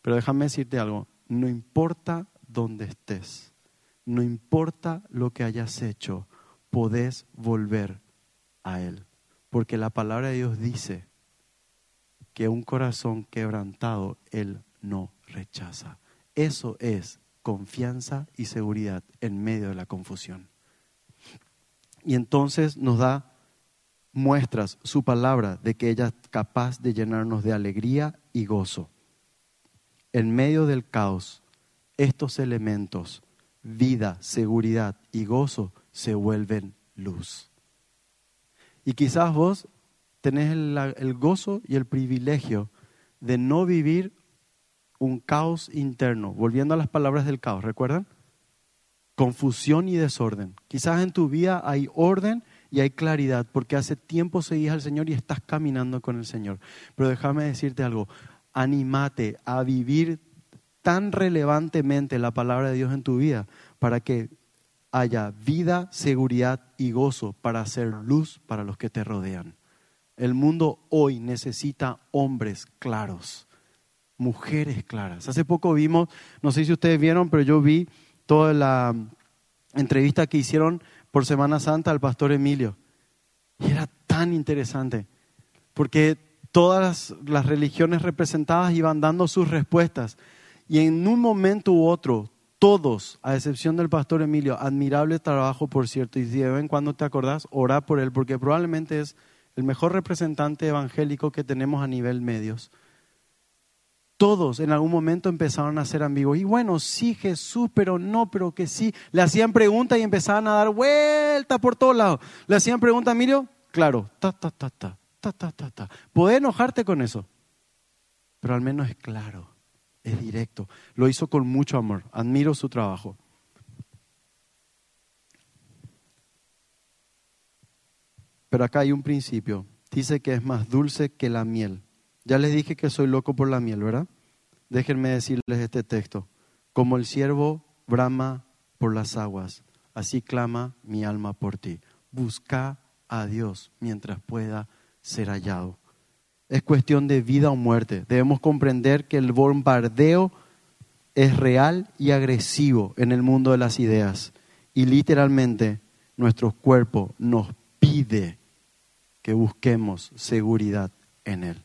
[0.00, 3.47] Pero déjame decirte algo, no importa dónde estés,
[4.08, 6.26] no importa lo que hayas hecho,
[6.70, 8.00] podés volver
[8.62, 9.04] a Él.
[9.50, 11.04] Porque la palabra de Dios dice
[12.32, 15.98] que un corazón quebrantado Él no rechaza.
[16.34, 20.48] Eso es confianza y seguridad en medio de la confusión.
[22.02, 23.30] Y entonces nos da
[24.12, 28.88] muestras su palabra de que ella es capaz de llenarnos de alegría y gozo.
[30.14, 31.42] En medio del caos,
[31.98, 33.22] estos elementos,
[33.62, 37.50] vida, seguridad y gozo, se vuelven luz.
[38.84, 39.68] Y quizás vos
[40.20, 42.70] tenés el, gozo y el privilegio
[43.20, 44.12] de no vivir
[44.98, 46.32] un caos interno.
[46.32, 48.06] Volviendo a las palabras del caos, ¿recuerdan?
[49.14, 50.54] Confusión y desorden.
[50.68, 55.08] Quizás en tu vida hay orden y hay claridad porque hace tiempo seguís al Señor
[55.10, 56.58] y estás caminando con el Señor.
[56.94, 58.08] Pero déjame decirte algo,
[58.52, 60.20] animate a vivir
[60.82, 63.46] tan relevantemente la palabra de Dios en tu vida
[63.78, 64.30] para que
[64.90, 69.54] haya vida, seguridad y gozo para hacer luz para los que te rodean.
[70.16, 73.46] El mundo hoy necesita hombres claros,
[74.16, 75.28] mujeres claras.
[75.28, 76.08] Hace poco vimos,
[76.42, 77.88] no sé si ustedes vieron, pero yo vi
[78.26, 78.94] toda la
[79.74, 82.76] entrevista que hicieron por Semana Santa al pastor Emilio.
[83.58, 85.06] Y era tan interesante,
[85.74, 86.16] porque
[86.50, 90.16] todas las religiones representadas iban dando sus respuestas.
[90.68, 95.88] Y en un momento u otro, todos, a excepción del pastor Emilio, admirable trabajo, por
[95.88, 99.16] cierto, y si de vez en cuando te acordás, orá por él, porque probablemente es
[99.56, 102.70] el mejor representante evangélico que tenemos a nivel medios.
[104.18, 106.38] Todos en algún momento empezaron a ser ambiguos.
[106.38, 108.92] Y bueno, sí, Jesús, pero no, pero que sí.
[109.12, 112.18] Le hacían preguntas y empezaban a dar vueltas por todos lados.
[112.48, 115.88] Le hacían preguntas, Emilio, claro, ta, ta, ta, ta, ta, ta, ta, ta.
[116.12, 117.24] Podés enojarte con eso,
[118.40, 119.57] pero al menos es claro
[120.02, 120.68] es directo.
[120.94, 122.04] Lo hizo con mucho amor.
[122.12, 123.16] Admiro su trabajo.
[128.48, 129.66] Pero acá hay un principio.
[129.90, 131.82] Dice que es más dulce que la miel.
[132.24, 134.06] Ya les dije que soy loco por la miel, ¿verdad?
[134.68, 136.28] Déjenme decirles este texto.
[136.72, 138.44] Como el siervo brama
[138.78, 141.80] por las aguas, así clama mi alma por ti.
[142.10, 144.68] Busca a Dios mientras pueda
[145.00, 145.78] ser hallado
[146.48, 148.04] es cuestión de vida o muerte.
[148.08, 150.32] Debemos comprender que el bombardeo
[151.14, 154.32] es real y agresivo en el mundo de las ideas.
[154.72, 155.80] Y literalmente
[156.16, 158.38] nuestro cuerpo nos pide
[159.22, 160.90] que busquemos seguridad
[161.24, 161.64] en Él.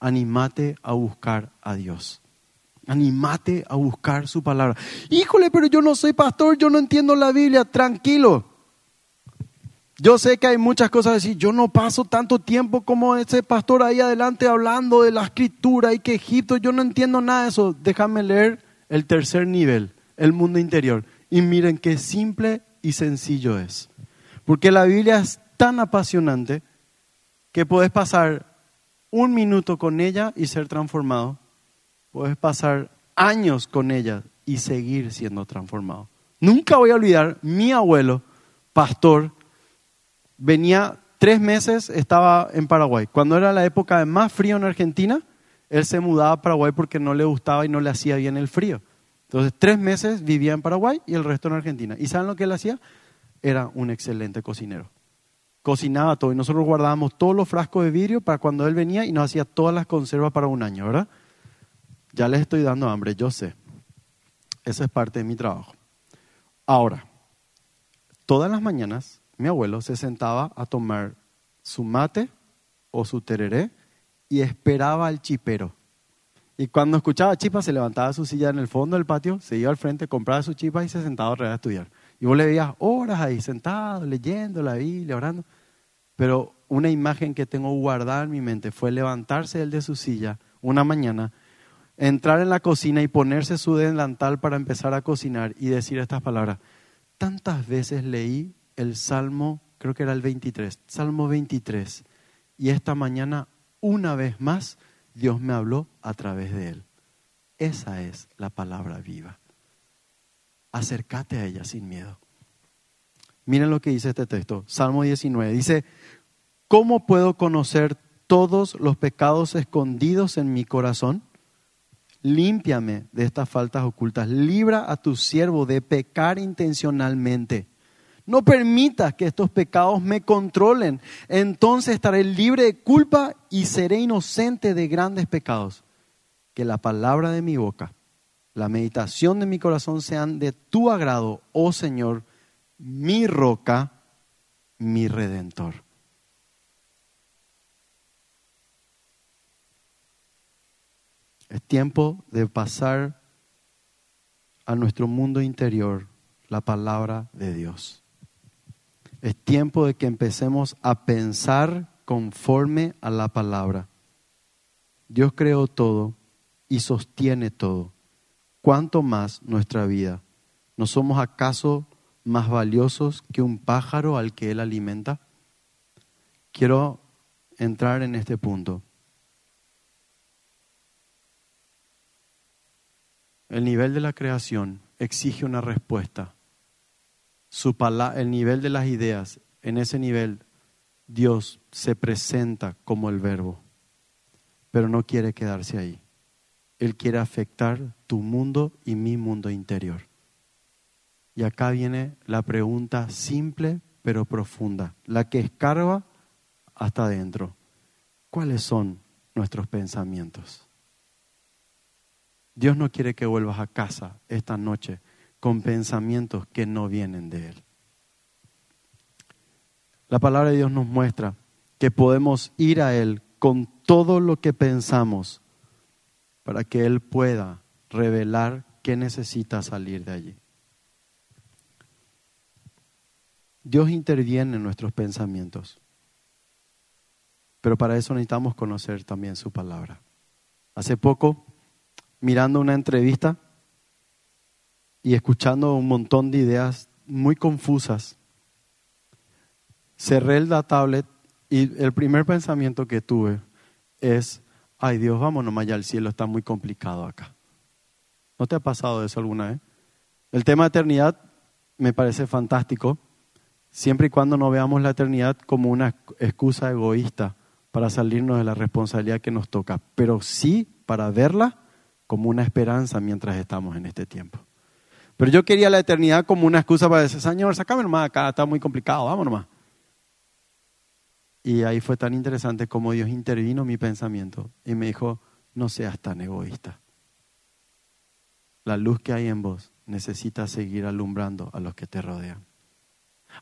[0.00, 2.20] Animate a buscar a Dios.
[2.86, 4.76] Animate a buscar su palabra.
[5.08, 7.64] Híjole, pero yo no soy pastor, yo no entiendo la Biblia.
[7.64, 8.49] Tranquilo.
[10.02, 11.36] Yo sé que hay muchas cosas decir.
[11.36, 15.98] Yo no paso tanto tiempo como ese pastor ahí adelante hablando de la escritura y
[15.98, 17.76] que Egipto, yo no entiendo nada de eso.
[17.78, 21.04] Déjame leer el tercer nivel, el mundo interior.
[21.28, 23.90] Y miren qué simple y sencillo es.
[24.46, 26.62] Porque la Biblia es tan apasionante
[27.52, 28.46] que puedes pasar
[29.10, 31.38] un minuto con ella y ser transformado.
[32.10, 36.08] Puedes pasar años con ella y seguir siendo transformado.
[36.40, 38.22] Nunca voy a olvidar mi abuelo,
[38.72, 39.32] pastor,
[40.40, 43.06] venía tres meses, estaba en Paraguay.
[43.06, 45.20] Cuando era la época de más frío en Argentina,
[45.68, 48.48] él se mudaba a Paraguay porque no le gustaba y no le hacía bien el
[48.48, 48.82] frío.
[49.28, 51.94] Entonces, tres meses vivía en Paraguay y el resto en Argentina.
[51.96, 52.80] ¿Y saben lo que él hacía?
[53.42, 54.90] Era un excelente cocinero.
[55.62, 59.12] Cocinaba todo y nosotros guardábamos todos los frascos de vidrio para cuando él venía y
[59.12, 61.06] nos hacía todas las conservas para un año, ¿verdad?
[62.12, 63.54] Ya les estoy dando hambre, yo sé.
[64.64, 65.74] Esa es parte de mi trabajo.
[66.66, 67.04] Ahora,
[68.26, 71.14] todas las mañanas mi abuelo se sentaba a tomar
[71.62, 72.28] su mate
[72.90, 73.70] o su tereré
[74.28, 75.74] y esperaba al chipero.
[76.56, 79.70] Y cuando escuchaba chipa, se levantaba su silla en el fondo del patio, se iba
[79.70, 81.90] al frente, compraba su chipa y se sentaba a estudiar.
[82.20, 85.44] Y vos le veías horas ahí sentado, leyendo la Biblia, orando.
[86.16, 90.38] Pero una imagen que tengo guardada en mi mente fue levantarse él de su silla
[90.60, 91.32] una mañana,
[91.96, 96.20] entrar en la cocina y ponerse su delantal para empezar a cocinar y decir estas
[96.20, 96.58] palabras.
[97.16, 102.04] Tantas veces leí el Salmo, creo que era el 23, Salmo 23.
[102.56, 103.48] Y esta mañana,
[103.80, 104.78] una vez más,
[105.14, 106.84] Dios me habló a través de él.
[107.58, 109.38] Esa es la palabra viva.
[110.72, 112.18] Acércate a ella sin miedo.
[113.44, 115.52] Miren lo que dice este texto, Salmo 19.
[115.52, 115.84] Dice,
[116.68, 121.22] ¿cómo puedo conocer todos los pecados escondidos en mi corazón?
[122.22, 124.28] Límpiame de estas faltas ocultas.
[124.28, 127.66] Libra a tu siervo de pecar intencionalmente.
[128.26, 131.00] No permitas que estos pecados me controlen.
[131.28, 135.84] Entonces estaré libre de culpa y seré inocente de grandes pecados.
[136.54, 137.92] Que la palabra de mi boca,
[138.54, 142.24] la meditación de mi corazón sean de tu agrado, oh Señor,
[142.78, 143.92] mi roca,
[144.78, 145.74] mi redentor.
[151.48, 153.20] Es tiempo de pasar
[154.66, 156.06] a nuestro mundo interior
[156.48, 157.99] la palabra de Dios.
[159.20, 163.88] Es tiempo de que empecemos a pensar conforme a la palabra.
[165.08, 166.16] Dios creó todo
[166.68, 167.92] y sostiene todo.
[168.62, 170.22] ¿Cuánto más nuestra vida?
[170.76, 171.86] ¿No somos acaso
[172.24, 175.20] más valiosos que un pájaro al que Él alimenta?
[176.52, 177.00] Quiero
[177.58, 178.82] entrar en este punto.
[183.48, 186.34] El nivel de la creación exige una respuesta
[187.50, 187.76] su
[188.16, 190.44] el nivel de las ideas en ese nivel,
[191.06, 193.62] Dios se presenta como el verbo,
[194.70, 196.00] pero no quiere quedarse ahí.
[196.78, 200.08] Él quiere afectar tu mundo y mi mundo interior.
[201.34, 206.06] Y acá viene la pregunta simple pero profunda, la que escarba
[206.74, 207.56] hasta adentro.
[208.30, 209.00] ¿Cuáles son
[209.34, 210.66] nuestros pensamientos?
[212.54, 215.00] Dios no quiere que vuelvas a casa esta noche
[215.40, 217.64] con pensamientos que no vienen de Él.
[220.08, 221.34] La palabra de Dios nos muestra
[221.78, 225.40] que podemos ir a Él con todo lo que pensamos
[226.42, 230.36] para que Él pueda revelar qué necesita salir de allí.
[233.62, 235.80] Dios interviene en nuestros pensamientos,
[237.60, 240.00] pero para eso necesitamos conocer también su palabra.
[240.74, 241.44] Hace poco,
[242.20, 243.38] mirando una entrevista
[245.02, 248.18] y escuchando un montón de ideas muy confusas,
[249.96, 251.06] cerré el tablet
[251.48, 253.40] y el primer pensamiento que tuve
[254.00, 254.42] es,
[254.78, 257.34] ay Dios, nomás ya al cielo, está muy complicado acá.
[258.38, 259.60] ¿No te ha pasado eso alguna vez?
[260.32, 261.20] El tema de eternidad
[261.76, 262.98] me parece fantástico,
[263.70, 267.36] siempre y cuando no veamos la eternidad como una excusa egoísta
[267.70, 271.58] para salirnos de la responsabilidad que nos toca, pero sí para verla
[272.06, 274.40] como una esperanza mientras estamos en este tiempo.
[275.20, 278.46] Pero yo quería la eternidad como una excusa para decir, Señor, sácame nomás acá, está
[278.46, 279.44] muy complicado, vamos nomás.
[281.42, 285.20] Y ahí fue tan interesante como Dios intervino en mi pensamiento y me dijo,
[285.52, 286.80] no seas tan egoísta.
[288.64, 292.46] La luz que hay en vos necesita seguir alumbrando a los que te rodean.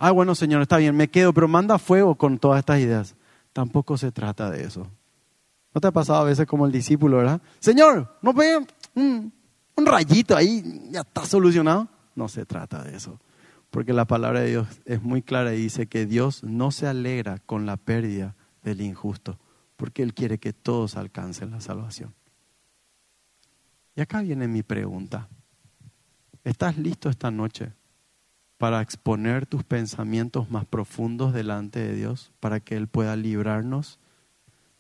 [0.01, 3.14] Ah, bueno, Señor, está bien, me quedo, pero manda fuego con todas estas ideas.
[3.53, 4.88] Tampoco se trata de eso.
[5.73, 7.41] ¿No te ha pasado a veces como el discípulo, verdad?
[7.61, 9.33] Señor, ¿no ve un,
[9.79, 10.88] un rayito ahí?
[10.91, 11.88] Ya está solucionado.
[12.14, 13.21] No se trata de eso.
[13.71, 17.38] Porque la palabra de Dios es muy clara y dice que Dios no se alegra
[17.38, 19.38] con la pérdida del injusto,
[19.77, 22.14] porque Él quiere que todos alcancen la salvación.
[23.95, 25.29] Y acá viene mi pregunta.
[26.45, 27.73] ¿Estás listo esta noche
[28.57, 34.01] para exponer tus pensamientos más profundos delante de Dios, para que Él pueda librarnos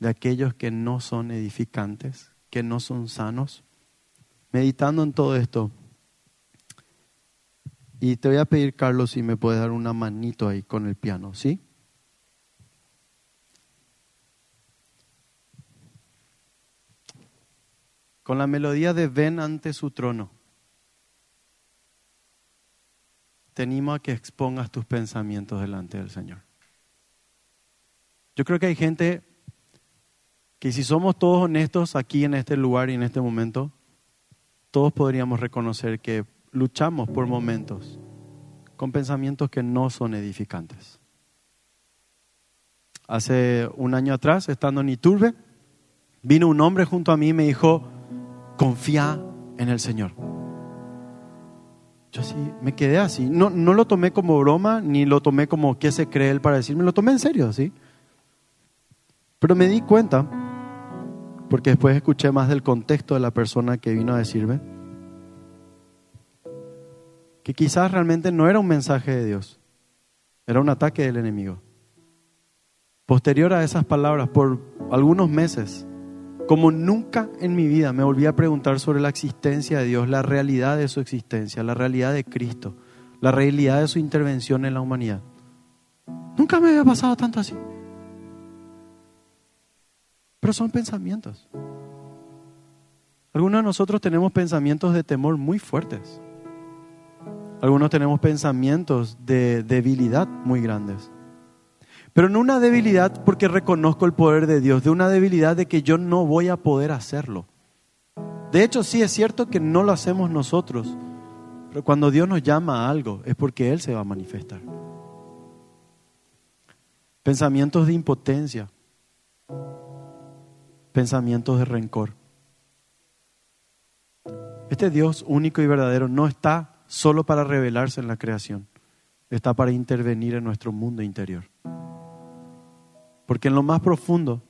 [0.00, 3.64] de aquellos que no son edificantes, que no son sanos?
[4.50, 5.70] Meditando en todo esto,
[8.00, 10.94] y te voy a pedir, Carlos, si me puedes dar una manito ahí con el
[10.94, 11.60] piano, ¿sí?
[18.22, 20.30] Con la melodía de Ven ante su trono.
[23.54, 26.42] Te animo a que expongas tus pensamientos delante del Señor.
[28.36, 29.24] Yo creo que hay gente
[30.60, 33.72] que si somos todos honestos aquí en este lugar y en este momento,
[34.70, 37.98] todos podríamos reconocer que luchamos por momentos
[38.76, 41.00] con pensamientos que no son edificantes.
[43.06, 45.34] Hace un año atrás, estando en Iturbe,
[46.22, 47.88] vino un hombre junto a mí y me dijo,
[48.56, 49.20] confía
[49.56, 50.12] en el Señor.
[52.12, 53.28] Yo así me quedé así.
[53.28, 56.56] No, no lo tomé como broma, ni lo tomé como qué se cree él para
[56.56, 57.72] decirme, lo tomé en serio, ¿sí?
[59.38, 60.47] Pero me di cuenta,
[61.48, 64.60] porque después escuché más del contexto de la persona que vino a decirme,
[67.42, 69.58] que quizás realmente no era un mensaje de Dios,
[70.46, 71.62] era un ataque del enemigo.
[73.06, 75.86] Posterior a esas palabras, por algunos meses,
[76.46, 80.22] como nunca en mi vida me volví a preguntar sobre la existencia de Dios, la
[80.22, 82.74] realidad de su existencia, la realidad de Cristo,
[83.20, 85.22] la realidad de su intervención en la humanidad.
[86.36, 87.54] Nunca me había pasado tanto así.
[90.40, 91.48] Pero son pensamientos.
[93.32, 96.20] Algunos de nosotros tenemos pensamientos de temor muy fuertes.
[97.60, 101.10] Algunos tenemos pensamientos de debilidad muy grandes.
[102.12, 105.82] Pero no una debilidad porque reconozco el poder de Dios, de una debilidad de que
[105.82, 107.46] yo no voy a poder hacerlo.
[108.52, 110.96] De hecho, sí es cierto que no lo hacemos nosotros,
[111.68, 114.60] pero cuando Dios nos llama a algo es porque Él se va a manifestar.
[117.22, 118.68] Pensamientos de impotencia,
[120.92, 122.14] pensamientos de rencor.
[124.70, 128.66] Este Dios único y verdadero no está solo para revelarse en la creación,
[129.30, 131.44] está para intervenir en nuestro mundo interior.
[133.26, 134.42] Porque en lo más profundo,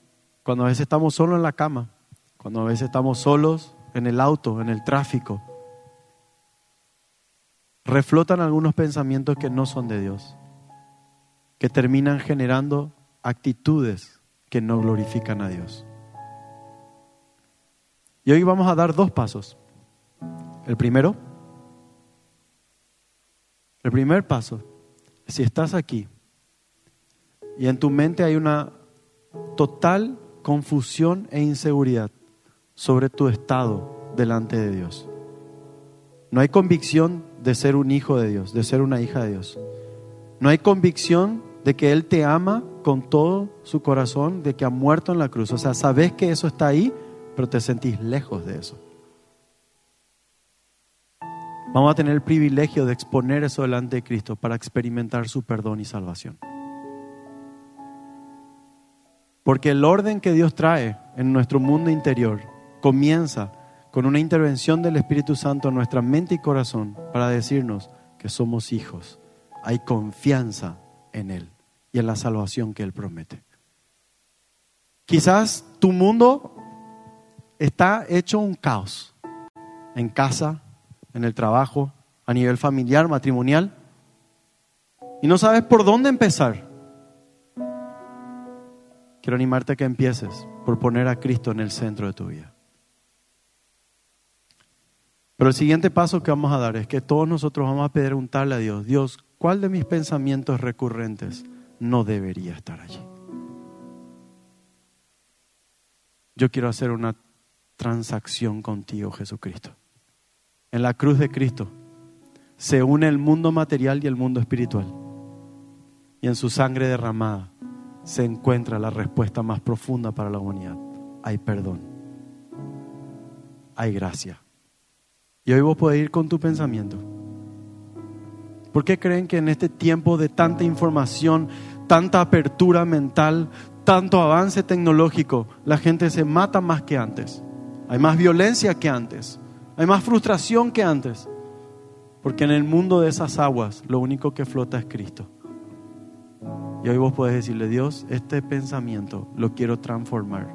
[0.42, 1.90] cuando a veces estamos solos en la cama,
[2.36, 5.42] cuando a veces estamos solos en el auto, en el tráfico,
[7.84, 10.36] reflotan algunos pensamientos que no son de Dios,
[11.58, 15.84] que terminan generando actitudes que no glorifican a Dios.
[18.28, 19.56] Y hoy vamos a dar dos pasos.
[20.66, 21.16] El primero
[23.82, 24.60] el primer paso,
[25.26, 26.06] si estás aquí,
[27.56, 28.74] y en tu mente hay una
[29.56, 32.10] total confusión e inseguridad
[32.74, 35.08] sobre tu estado delante de Dios.
[36.30, 39.58] No hay convicción de ser un hijo de Dios, de ser una hija de Dios.
[40.38, 44.70] No hay convicción de que Él te ama con todo su corazón, de que ha
[44.70, 45.50] muerto en la cruz.
[45.50, 46.92] O sea, sabes que eso está ahí,
[47.38, 48.76] pero te sentís lejos de eso.
[51.72, 55.78] Vamos a tener el privilegio de exponer eso delante de Cristo para experimentar su perdón
[55.78, 56.36] y salvación.
[59.44, 62.40] Porque el orden que Dios trae en nuestro mundo interior
[62.80, 63.52] comienza
[63.92, 68.72] con una intervención del Espíritu Santo en nuestra mente y corazón para decirnos que somos
[68.72, 69.20] hijos.
[69.62, 70.80] Hay confianza
[71.12, 71.52] en Él
[71.92, 73.44] y en la salvación que Él promete.
[75.04, 76.57] Quizás tu mundo
[77.58, 79.14] está hecho un caos
[79.94, 80.62] en casa,
[81.12, 81.92] en el trabajo,
[82.24, 83.74] a nivel familiar, matrimonial,
[85.22, 86.68] y no sabes por dónde empezar.
[89.20, 92.54] Quiero animarte a que empieces por poner a Cristo en el centro de tu vida.
[95.36, 98.54] Pero el siguiente paso que vamos a dar es que todos nosotros vamos a preguntarle
[98.54, 101.44] a Dios, Dios, ¿cuál de mis pensamientos recurrentes
[101.78, 103.00] no debería estar allí?
[106.34, 107.16] Yo quiero hacer una
[107.78, 109.70] transacción contigo, Jesucristo.
[110.70, 111.70] En la cruz de Cristo
[112.56, 114.92] se une el mundo material y el mundo espiritual.
[116.20, 117.52] Y en su sangre derramada
[118.02, 120.76] se encuentra la respuesta más profunda para la humanidad.
[121.22, 121.80] Hay perdón.
[123.76, 124.42] Hay gracia.
[125.44, 126.98] Y hoy vos podés ir con tu pensamiento.
[128.72, 131.48] ¿Por qué creen que en este tiempo de tanta información,
[131.86, 133.48] tanta apertura mental,
[133.84, 137.44] tanto avance tecnológico, la gente se mata más que antes?
[137.88, 139.40] Hay más violencia que antes.
[139.76, 141.28] Hay más frustración que antes.
[142.22, 145.30] Porque en el mundo de esas aguas lo único que flota es Cristo.
[146.84, 150.54] Y hoy vos podés decirle, Dios, este pensamiento lo quiero transformar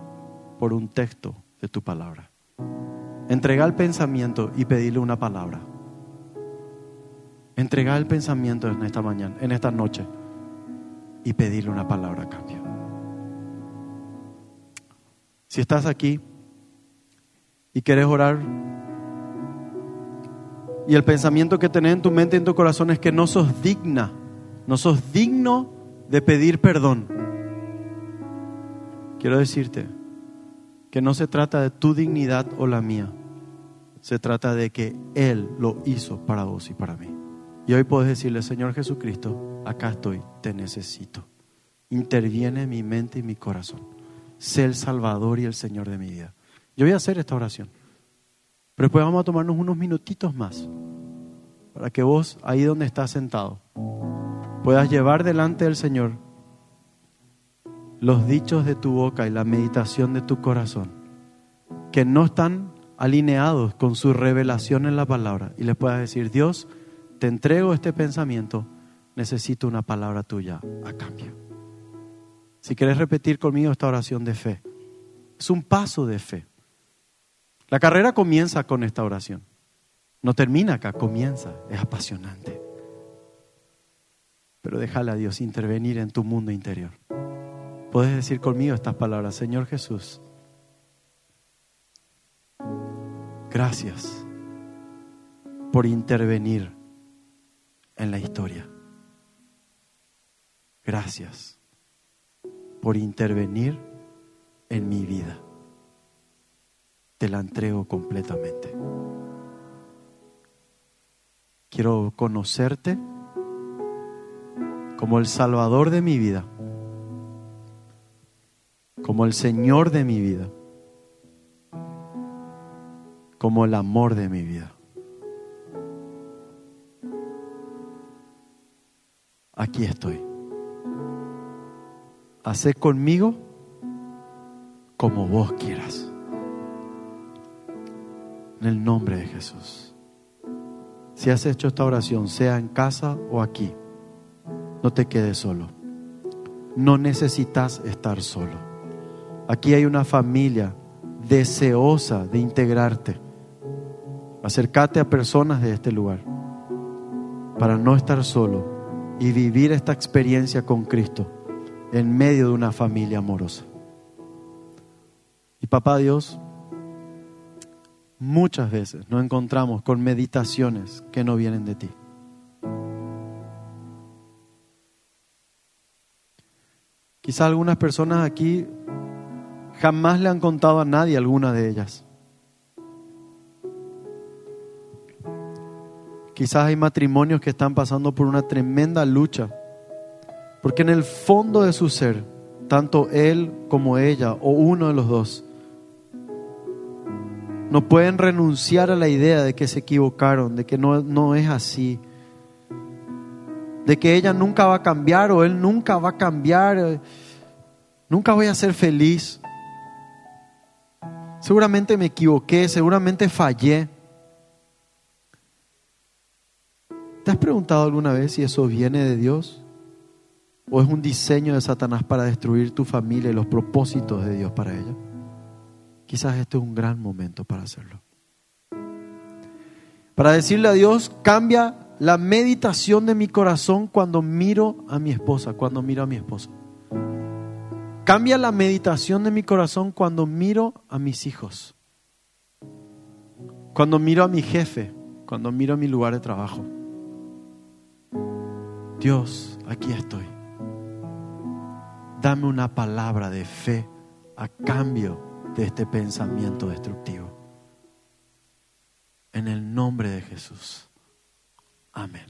[0.60, 2.32] por un texto de tu palabra.
[3.30, 5.62] Entrega el pensamiento y pedirle una palabra.
[7.56, 10.06] Entrega el pensamiento en esta mañana, en esta noche,
[11.24, 12.64] y pedirle una palabra a cambio.
[15.48, 16.20] Si estás aquí
[17.74, 18.40] y quieres orar,
[20.88, 23.26] y el pensamiento que tenés en tu mente y en tu corazón es que no
[23.28, 24.12] sos digna,
[24.68, 25.72] no sos digno
[26.10, 27.08] de pedir perdón.
[29.20, 29.88] Quiero decirte
[30.92, 33.12] que no se trata de tu dignidad o la mía,
[34.02, 37.10] se trata de que Él lo hizo para vos y para mí.
[37.66, 41.26] Y hoy puedes decirle, Señor Jesucristo, acá estoy, te necesito.
[41.90, 43.88] Interviene en mi mente y mi corazón.
[44.38, 46.34] Sé el Salvador y el Señor de mi vida.
[46.76, 47.70] Yo voy a hacer esta oración.
[48.76, 50.68] Pero después vamos a tomarnos unos minutitos más
[51.74, 53.60] para que vos, ahí donde estás sentado,
[54.64, 56.14] puedas llevar delante del Señor
[58.00, 60.92] los dichos de tu boca y la meditación de tu corazón,
[61.92, 66.68] que no están alineados con su revelación en la palabra, y le puedas decir, Dios,
[67.20, 68.68] te entrego este pensamiento,
[69.16, 71.34] necesito una palabra tuya a cambio.
[72.60, 74.62] Si quieres repetir conmigo esta oración de fe,
[75.40, 76.46] es un paso de fe.
[77.74, 79.42] La carrera comienza con esta oración.
[80.22, 81.56] No termina acá, comienza.
[81.72, 82.62] Es apasionante.
[84.62, 86.92] Pero déjale a Dios intervenir en tu mundo interior.
[87.92, 90.22] Puedes decir conmigo estas palabras, Señor Jesús.
[93.50, 94.24] Gracias
[95.72, 96.72] por intervenir
[97.96, 98.70] en la historia.
[100.84, 101.60] Gracias
[102.84, 103.80] por intervenir
[104.70, 105.43] en mi vida
[107.24, 108.76] te la entrego completamente.
[111.70, 113.00] Quiero conocerte
[114.98, 116.44] como el Salvador de mi vida,
[119.06, 120.50] como el Señor de mi vida,
[123.38, 124.74] como el amor de mi vida.
[129.54, 130.22] Aquí estoy.
[132.44, 133.34] Hacé conmigo
[134.98, 136.13] como vos quieras
[138.64, 139.94] en el nombre de Jesús.
[141.16, 143.74] Si has hecho esta oración, sea en casa o aquí,
[144.82, 145.68] no te quedes solo.
[146.76, 148.58] No necesitas estar solo.
[149.50, 150.76] Aquí hay una familia
[151.28, 153.20] deseosa de integrarte.
[154.42, 156.24] Acércate a personas de este lugar
[157.60, 161.28] para no estar solo y vivir esta experiencia con Cristo
[161.92, 163.66] en medio de una familia amorosa.
[165.60, 166.40] Y papá Dios,
[168.24, 171.90] muchas veces nos encontramos con meditaciones que no vienen de ti.
[177.20, 178.66] Quizás algunas personas aquí
[179.80, 182.06] jamás le han contado a nadie alguna de ellas.
[186.34, 189.50] Quizás hay matrimonios que están pasando por una tremenda lucha,
[190.62, 192.24] porque en el fondo de su ser,
[192.70, 195.46] tanto él como ella o uno de los dos,
[197.74, 201.50] no pueden renunciar a la idea de que se equivocaron, de que no, no es
[201.50, 202.00] así,
[203.88, 207.02] de que ella nunca va a cambiar o él nunca va a cambiar,
[208.08, 209.42] nunca voy a ser feliz.
[211.40, 213.90] Seguramente me equivoqué, seguramente fallé.
[217.26, 219.64] ¿Te has preguntado alguna vez si eso viene de Dios?
[220.70, 224.52] ¿O es un diseño de Satanás para destruir tu familia y los propósitos de Dios
[224.52, 224.94] para ella?
[226.06, 228.02] Quizás este es un gran momento para hacerlo.
[230.16, 235.54] Para decirle a Dios, cambia la meditación de mi corazón cuando miro a mi esposa,
[235.54, 236.50] cuando miro a mi esposa.
[238.04, 241.76] Cambia la meditación de mi corazón cuando miro a mis hijos.
[243.74, 244.94] Cuando miro a mi jefe,
[245.26, 246.64] cuando miro a mi lugar de trabajo.
[249.00, 250.26] Dios, aquí estoy.
[252.22, 253.90] Dame una palabra de fe
[254.38, 257.40] a cambio de este pensamiento destructivo.
[259.32, 260.90] En el nombre de Jesús.
[261.92, 262.28] Amén.